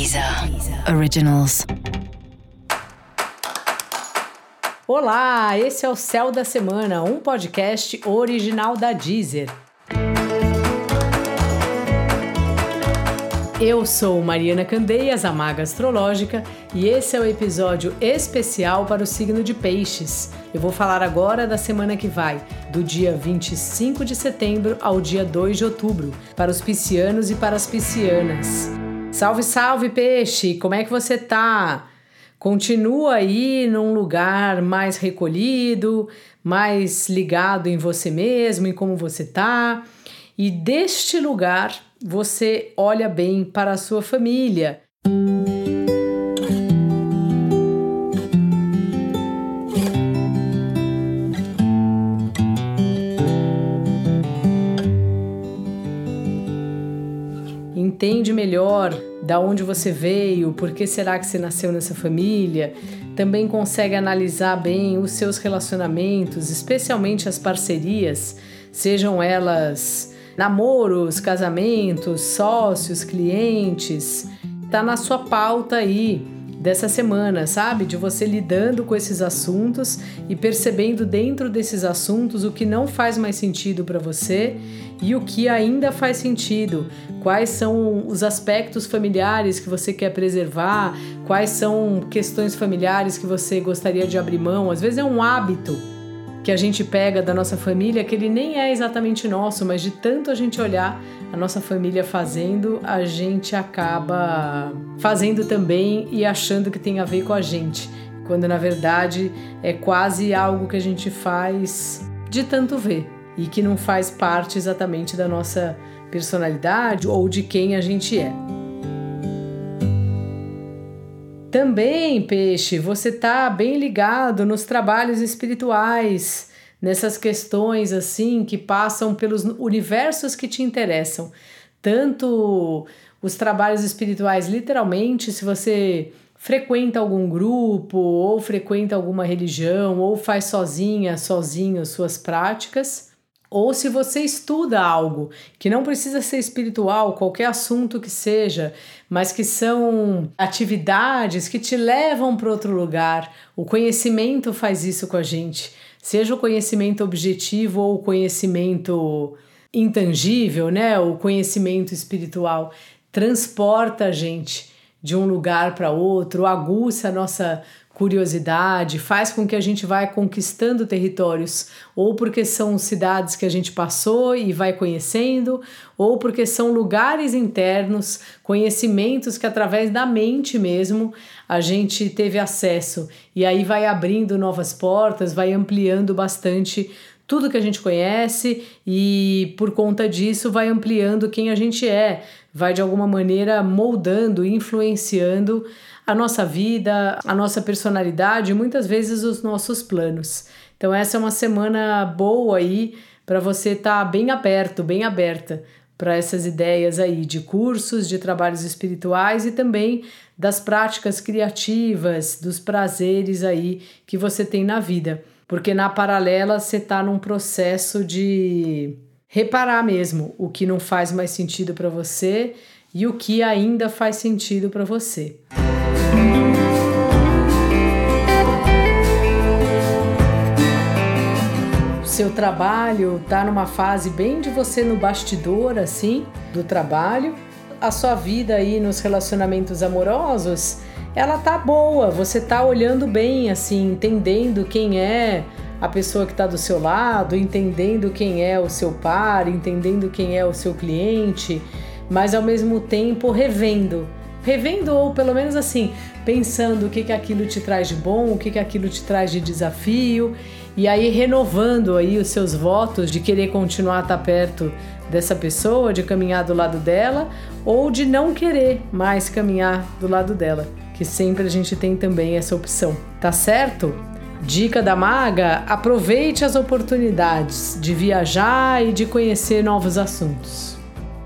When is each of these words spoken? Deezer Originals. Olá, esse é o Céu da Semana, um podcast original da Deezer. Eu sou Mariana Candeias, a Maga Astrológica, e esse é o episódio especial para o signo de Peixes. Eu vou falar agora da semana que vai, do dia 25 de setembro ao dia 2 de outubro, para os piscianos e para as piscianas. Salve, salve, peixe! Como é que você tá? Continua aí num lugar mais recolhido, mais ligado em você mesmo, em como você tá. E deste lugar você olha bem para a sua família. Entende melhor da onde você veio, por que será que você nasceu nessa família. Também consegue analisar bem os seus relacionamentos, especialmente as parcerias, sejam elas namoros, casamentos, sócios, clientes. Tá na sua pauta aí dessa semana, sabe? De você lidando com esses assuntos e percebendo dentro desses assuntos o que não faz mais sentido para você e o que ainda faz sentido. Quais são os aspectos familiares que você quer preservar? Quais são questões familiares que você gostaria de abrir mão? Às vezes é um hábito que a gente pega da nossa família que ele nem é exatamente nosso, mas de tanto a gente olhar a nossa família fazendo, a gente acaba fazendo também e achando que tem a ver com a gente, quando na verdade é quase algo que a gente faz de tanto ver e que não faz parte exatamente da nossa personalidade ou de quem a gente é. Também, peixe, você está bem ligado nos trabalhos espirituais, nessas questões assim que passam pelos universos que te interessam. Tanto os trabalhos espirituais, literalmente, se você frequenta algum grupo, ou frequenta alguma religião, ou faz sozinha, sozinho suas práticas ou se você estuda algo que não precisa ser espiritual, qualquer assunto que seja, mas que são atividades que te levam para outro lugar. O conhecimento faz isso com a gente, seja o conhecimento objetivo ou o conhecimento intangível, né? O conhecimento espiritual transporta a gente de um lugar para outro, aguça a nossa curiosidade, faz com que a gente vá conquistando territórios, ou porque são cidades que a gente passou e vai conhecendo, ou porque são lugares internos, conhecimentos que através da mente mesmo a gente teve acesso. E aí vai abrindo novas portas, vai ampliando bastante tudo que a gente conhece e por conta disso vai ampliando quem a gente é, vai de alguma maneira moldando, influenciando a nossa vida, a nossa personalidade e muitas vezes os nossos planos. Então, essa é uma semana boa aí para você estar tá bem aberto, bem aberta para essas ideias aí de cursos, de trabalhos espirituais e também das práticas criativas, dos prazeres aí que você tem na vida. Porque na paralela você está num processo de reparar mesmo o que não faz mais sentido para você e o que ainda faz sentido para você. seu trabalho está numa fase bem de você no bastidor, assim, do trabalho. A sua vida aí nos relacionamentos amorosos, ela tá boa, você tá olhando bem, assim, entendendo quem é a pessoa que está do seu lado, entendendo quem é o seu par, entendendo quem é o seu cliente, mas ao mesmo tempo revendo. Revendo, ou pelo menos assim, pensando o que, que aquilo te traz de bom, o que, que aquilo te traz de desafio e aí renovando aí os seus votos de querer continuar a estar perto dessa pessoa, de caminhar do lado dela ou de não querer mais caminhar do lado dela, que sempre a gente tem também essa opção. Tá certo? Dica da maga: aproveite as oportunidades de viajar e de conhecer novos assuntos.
Deezer 0.00 0.24
Originals. 0.96 1.66
Olá, 4.88 5.58
esse 5.58 5.84
é 5.84 5.90
o 5.90 5.94
Céu 5.94 6.32
da 6.32 6.42
Semana, 6.42 7.02
um 7.02 7.18
podcast 7.18 8.00
original 8.06 8.78
da 8.78 8.94
Deezer. 8.94 9.50
Eu 13.60 13.84
sou 13.84 14.22
Mariana 14.22 14.64
Candeias, 14.64 15.26
a 15.26 15.32
Maga 15.32 15.62
Astrológica, 15.62 16.44
e 16.74 16.88
esse 16.88 17.14
é 17.14 17.20
o 17.20 17.26
episódio 17.26 17.94
especial 18.00 18.86
para 18.86 19.02
o 19.02 19.06
signo 19.06 19.44
de 19.44 19.52
Peixes. 19.52 20.30
Eu 20.54 20.62
vou 20.62 20.72
falar 20.72 21.02
agora 21.02 21.46
da 21.46 21.58
semana 21.58 21.94
que 21.94 22.08
vai, 22.08 22.42
do 22.72 22.82
dia 22.82 23.12
25 23.12 24.02
de 24.02 24.16
setembro 24.16 24.78
ao 24.80 24.98
dia 24.98 25.26
2 25.26 25.58
de 25.58 25.64
outubro, 25.66 26.10
para 26.34 26.50
os 26.50 26.62
piscianos 26.62 27.30
e 27.30 27.34
para 27.34 27.54
as 27.54 27.66
piscianas. 27.66 28.79
Salve, 29.12 29.42
salve, 29.42 29.90
peixe! 29.90 30.54
Como 30.54 30.74
é 30.74 30.84
que 30.84 30.90
você 30.90 31.18
tá? 31.18 31.90
Continua 32.38 33.16
aí 33.16 33.68
num 33.68 33.92
lugar 33.92 34.62
mais 34.62 34.96
recolhido, 34.96 36.08
mais 36.42 37.08
ligado 37.08 37.66
em 37.66 37.76
você 37.76 38.10
mesmo, 38.10 38.66
em 38.66 38.72
como 38.72 38.96
você 38.96 39.26
tá. 39.26 39.84
E 40.38 40.50
deste 40.50 41.20
lugar 41.20 41.78
você 42.02 42.72
olha 42.76 43.08
bem 43.08 43.44
para 43.44 43.72
a 43.72 43.76
sua 43.76 44.00
família. 44.00 44.80
Entende 57.80 58.30
melhor 58.30 58.94
da 59.22 59.40
onde 59.40 59.62
você 59.62 59.90
veio, 59.90 60.52
por 60.52 60.72
que 60.72 60.86
será 60.86 61.18
que 61.18 61.24
você 61.24 61.38
nasceu 61.38 61.72
nessa 61.72 61.94
família. 61.94 62.74
Também 63.16 63.48
consegue 63.48 63.94
analisar 63.94 64.54
bem 64.56 64.98
os 64.98 65.12
seus 65.12 65.38
relacionamentos, 65.38 66.50
especialmente 66.50 67.26
as 67.26 67.38
parcerias, 67.38 68.36
sejam 68.70 69.22
elas 69.22 70.14
namoros, 70.36 71.20
casamentos, 71.20 72.20
sócios, 72.20 73.02
clientes. 73.02 74.28
Tá 74.70 74.82
na 74.82 74.98
sua 74.98 75.20
pauta 75.20 75.76
aí 75.76 76.22
dessa 76.60 76.88
semana, 76.90 77.46
sabe? 77.46 77.86
De 77.86 77.96
você 77.96 78.26
lidando 78.26 78.84
com 78.84 78.94
esses 78.94 79.22
assuntos 79.22 79.98
e 80.28 80.36
percebendo 80.36 81.06
dentro 81.06 81.48
desses 81.48 81.84
assuntos 81.84 82.44
o 82.44 82.52
que 82.52 82.66
não 82.66 82.86
faz 82.86 83.16
mais 83.16 83.36
sentido 83.36 83.82
para 83.82 83.98
você 83.98 84.56
e 85.00 85.14
o 85.14 85.22
que 85.22 85.48
ainda 85.48 85.90
faz 85.90 86.18
sentido. 86.18 86.86
Quais 87.22 87.48
são 87.48 88.06
os 88.06 88.22
aspectos 88.22 88.84
familiares 88.84 89.58
que 89.58 89.70
você 89.70 89.90
quer 89.90 90.10
preservar? 90.10 90.94
Quais 91.26 91.48
são 91.48 92.06
questões 92.10 92.54
familiares 92.54 93.16
que 93.16 93.26
você 93.26 93.58
gostaria 93.60 94.06
de 94.06 94.18
abrir 94.18 94.38
mão? 94.38 94.70
Às 94.70 94.82
vezes 94.82 94.98
é 94.98 95.04
um 95.04 95.22
hábito 95.22 95.99
que 96.42 96.50
a 96.50 96.56
gente 96.56 96.82
pega 96.82 97.22
da 97.22 97.34
nossa 97.34 97.56
família 97.56 98.02
que 98.02 98.14
ele 98.14 98.28
nem 98.28 98.58
é 98.58 98.72
exatamente 98.72 99.28
nosso, 99.28 99.64
mas 99.64 99.82
de 99.82 99.90
tanto 99.90 100.30
a 100.30 100.34
gente 100.34 100.60
olhar 100.60 101.00
a 101.32 101.36
nossa 101.36 101.60
família 101.60 102.02
fazendo, 102.02 102.80
a 102.82 103.04
gente 103.04 103.54
acaba 103.54 104.72
fazendo 104.98 105.44
também 105.44 106.08
e 106.10 106.24
achando 106.24 106.70
que 106.70 106.78
tem 106.78 106.98
a 106.98 107.04
ver 107.04 107.24
com 107.24 107.32
a 107.32 107.40
gente, 107.40 107.90
quando 108.26 108.48
na 108.48 108.56
verdade 108.56 109.30
é 109.62 109.72
quase 109.72 110.32
algo 110.32 110.66
que 110.66 110.76
a 110.76 110.80
gente 110.80 111.10
faz 111.10 112.08
de 112.28 112.44
tanto 112.44 112.78
ver 112.78 113.08
e 113.36 113.46
que 113.46 113.62
não 113.62 113.76
faz 113.76 114.10
parte 114.10 114.56
exatamente 114.56 115.16
da 115.16 115.28
nossa 115.28 115.76
personalidade 116.10 117.06
ou 117.06 117.28
de 117.28 117.42
quem 117.42 117.76
a 117.76 117.80
gente 117.80 118.18
é. 118.18 118.59
Também, 121.50 122.22
peixe, 122.22 122.78
você 122.78 123.08
está 123.08 123.50
bem 123.50 123.76
ligado 123.76 124.46
nos 124.46 124.64
trabalhos 124.64 125.20
espirituais, 125.20 126.50
nessas 126.80 127.18
questões 127.18 127.92
assim 127.92 128.44
que 128.44 128.56
passam 128.56 129.14
pelos 129.14 129.44
universos 129.44 130.36
que 130.36 130.46
te 130.46 130.62
interessam. 130.62 131.32
Tanto 131.82 132.86
os 133.20 133.34
trabalhos 133.34 133.82
espirituais, 133.82 134.48
literalmente, 134.48 135.32
se 135.32 135.44
você 135.44 136.12
frequenta 136.36 137.00
algum 137.00 137.28
grupo, 137.28 137.98
ou 137.98 138.40
frequenta 138.40 138.94
alguma 138.94 139.24
religião, 139.24 139.98
ou 139.98 140.16
faz 140.16 140.44
sozinha, 140.44 141.18
sozinho 141.18 141.84
suas 141.84 142.16
práticas 142.16 143.09
ou 143.50 143.74
se 143.74 143.88
você 143.88 144.20
estuda 144.20 144.80
algo 144.80 145.30
que 145.58 145.68
não 145.68 145.82
precisa 145.82 146.22
ser 146.22 146.38
espiritual, 146.38 147.14
qualquer 147.14 147.46
assunto 147.46 148.00
que 148.00 148.08
seja, 148.08 148.72
mas 149.08 149.32
que 149.32 149.42
são 149.42 150.30
atividades 150.38 151.48
que 151.48 151.58
te 151.58 151.76
levam 151.76 152.36
para 152.36 152.48
outro 152.48 152.72
lugar. 152.72 153.34
O 153.56 153.64
conhecimento 153.64 154.54
faz 154.54 154.84
isso 154.84 155.08
com 155.08 155.16
a 155.16 155.22
gente, 155.24 155.72
seja 156.00 156.32
o 156.32 156.38
conhecimento 156.38 157.02
objetivo 157.02 157.80
ou 157.80 157.96
o 157.96 158.02
conhecimento 158.02 159.36
intangível, 159.74 160.70
né? 160.70 161.00
O 161.00 161.16
conhecimento 161.16 161.92
espiritual 161.92 162.72
transporta 163.10 164.04
a 164.04 164.12
gente 164.12 164.70
de 165.02 165.16
um 165.16 165.26
lugar 165.26 165.74
para 165.74 165.90
outro, 165.90 166.46
aguça 166.46 167.08
a 167.08 167.12
nossa 167.12 167.62
curiosidade, 168.00 168.98
faz 168.98 169.30
com 169.30 169.46
que 169.46 169.54
a 169.54 169.60
gente 169.60 169.84
vá 169.84 170.06
conquistando 170.06 170.86
territórios, 170.86 171.68
ou 171.94 172.14
porque 172.14 172.46
são 172.46 172.78
cidades 172.78 173.36
que 173.36 173.44
a 173.44 173.48
gente 173.50 173.72
passou 173.72 174.34
e 174.34 174.54
vai 174.54 174.72
conhecendo, 174.72 175.60
ou 175.98 176.16
porque 176.16 176.46
são 176.46 176.72
lugares 176.72 177.34
internos, 177.34 178.20
conhecimentos 178.42 179.36
que 179.36 179.46
através 179.46 179.90
da 179.90 180.06
mente 180.06 180.58
mesmo 180.58 181.12
a 181.46 181.60
gente 181.60 182.08
teve 182.08 182.38
acesso. 182.38 183.06
E 183.36 183.44
aí 183.44 183.64
vai 183.64 183.84
abrindo 183.84 184.38
novas 184.38 184.72
portas, 184.72 185.34
vai 185.34 185.52
ampliando 185.52 186.14
bastante 186.14 186.90
tudo 187.30 187.48
que 187.48 187.56
a 187.56 187.60
gente 187.60 187.80
conhece 187.80 188.66
e 188.84 189.54
por 189.56 189.70
conta 189.70 190.08
disso 190.08 190.50
vai 190.50 190.66
ampliando 190.66 191.30
quem 191.30 191.48
a 191.48 191.54
gente 191.54 191.88
é, 191.88 192.24
vai 192.52 192.72
de 192.72 192.82
alguma 192.82 193.06
maneira 193.06 193.62
moldando, 193.62 194.44
influenciando 194.44 195.64
a 196.04 196.12
nossa 196.12 196.44
vida, 196.44 197.20
a 197.24 197.32
nossa 197.32 197.62
personalidade 197.62 198.50
e 198.50 198.54
muitas 198.54 198.84
vezes 198.84 199.22
os 199.22 199.44
nossos 199.44 199.80
planos. 199.80 200.46
Então, 200.76 200.92
essa 200.92 201.16
é 201.16 201.20
uma 201.20 201.30
semana 201.30 202.04
boa 202.04 202.58
aí 202.58 202.98
para 203.24 203.38
você 203.38 203.70
estar 203.70 204.04
tá 204.04 204.10
bem 204.10 204.32
aberto, 204.32 204.82
bem 204.82 205.04
aberta 205.04 205.62
para 205.96 206.16
essas 206.16 206.44
ideias 206.44 206.98
aí 206.98 207.24
de 207.24 207.38
cursos, 207.38 208.08
de 208.08 208.18
trabalhos 208.18 208.64
espirituais 208.64 209.46
e 209.46 209.52
também 209.52 210.02
das 210.36 210.58
práticas 210.58 211.20
criativas, 211.20 212.40
dos 212.42 212.58
prazeres 212.58 213.44
aí 213.44 213.82
que 214.04 214.18
você 214.18 214.44
tem 214.44 214.64
na 214.64 214.80
vida. 214.80 215.22
Porque 215.50 215.74
na 215.74 215.88
paralela 215.88 216.60
você 216.60 216.76
está 216.76 217.02
num 217.02 217.18
processo 217.18 218.04
de 218.04 218.96
reparar 219.26 219.82
mesmo 219.82 220.32
o 220.38 220.48
que 220.48 220.64
não 220.64 220.78
faz 220.78 221.10
mais 221.10 221.32
sentido 221.32 221.74
para 221.74 221.88
você 221.88 222.54
e 222.94 223.04
o 223.04 223.14
que 223.14 223.42
ainda 223.42 223.88
faz 223.88 224.14
sentido 224.14 224.70
para 224.70 224.84
você. 224.84 225.40
seu 232.04 232.30
trabalho 232.30 233.18
está 233.22 233.44
numa 233.44 233.66
fase 233.66 234.10
bem 234.10 234.40
de 234.40 234.50
você 234.50 234.84
no 234.84 234.94
bastidor, 234.94 235.78
assim, 235.78 236.26
do 236.52 236.62
trabalho. 236.62 237.34
A 237.80 237.90
sua 237.90 238.14
vida 238.14 238.54
aí 238.54 238.78
nos 238.78 239.00
relacionamentos 239.00 239.82
amorosos, 239.82 240.80
ela 241.14 241.38
tá 241.38 241.58
boa, 241.58 242.10
você 242.10 242.40
tá 242.40 242.64
olhando 242.64 243.06
bem, 243.06 243.50
assim, 243.50 243.92
entendendo 243.92 244.64
quem 244.64 245.00
é 245.00 245.44
a 245.80 245.88
pessoa 245.88 246.26
que 246.26 246.32
está 246.32 246.46
do 246.46 246.58
seu 246.58 246.80
lado, 246.80 247.34
entendendo 247.34 248.10
quem 248.10 248.44
é 248.44 248.60
o 248.60 248.68
seu 248.68 248.92
par, 248.92 249.48
entendendo 249.48 250.10
quem 250.10 250.38
é 250.38 250.44
o 250.44 250.52
seu 250.52 250.74
cliente, 250.74 251.60
mas 252.08 252.34
ao 252.34 252.42
mesmo 252.42 252.80
tempo 252.80 253.30
revendo. 253.30 254.06
Revendo, 254.42 254.94
ou 254.94 255.12
pelo 255.12 255.34
menos 255.34 255.54
assim, 255.54 255.92
pensando 256.24 256.86
o 256.86 256.90
que, 256.90 257.04
que 257.04 257.12
aquilo 257.12 257.46
te 257.46 257.60
traz 257.60 257.88
de 257.88 257.94
bom, 257.94 258.32
o 258.32 258.38
que, 258.38 258.50
que 258.50 258.58
aquilo 258.58 258.88
te 258.88 259.02
traz 259.02 259.30
de 259.30 259.40
desafio 259.40 260.34
e 260.76 260.86
aí 260.88 261.10
renovando 261.10 261.96
aí 261.96 262.16
os 262.16 262.28
seus 262.28 262.54
votos 262.54 263.10
de 263.10 263.20
querer 263.20 263.48
continuar 263.48 263.98
a 263.98 264.00
estar 264.00 264.18
perto 264.18 264.72
dessa 265.10 265.34
pessoa, 265.34 265.92
de 265.92 266.02
caminhar 266.02 266.44
do 266.44 266.54
lado 266.54 266.78
dela 266.78 267.28
ou 267.64 267.90
de 267.90 268.06
não 268.06 268.32
querer 268.32 268.80
mais 268.92 269.28
caminhar 269.28 269.84
do 270.00 270.08
lado 270.08 270.34
dela, 270.34 270.66
que 270.94 271.04
sempre 271.04 271.44
a 271.44 271.50
gente 271.50 271.74
tem 271.74 271.96
também 271.96 272.36
essa 272.36 272.54
opção. 272.54 272.96
Tá 273.20 273.32
certo? 273.32 273.94
Dica 274.40 274.82
da 274.82 274.96
maga: 274.96 275.64
aproveite 275.66 276.44
as 276.44 276.56
oportunidades 276.56 277.76
de 277.78 277.92
viajar 277.92 278.82
e 278.82 278.92
de 278.92 279.04
conhecer 279.04 279.62
novos 279.62 279.98
assuntos. 279.98 280.79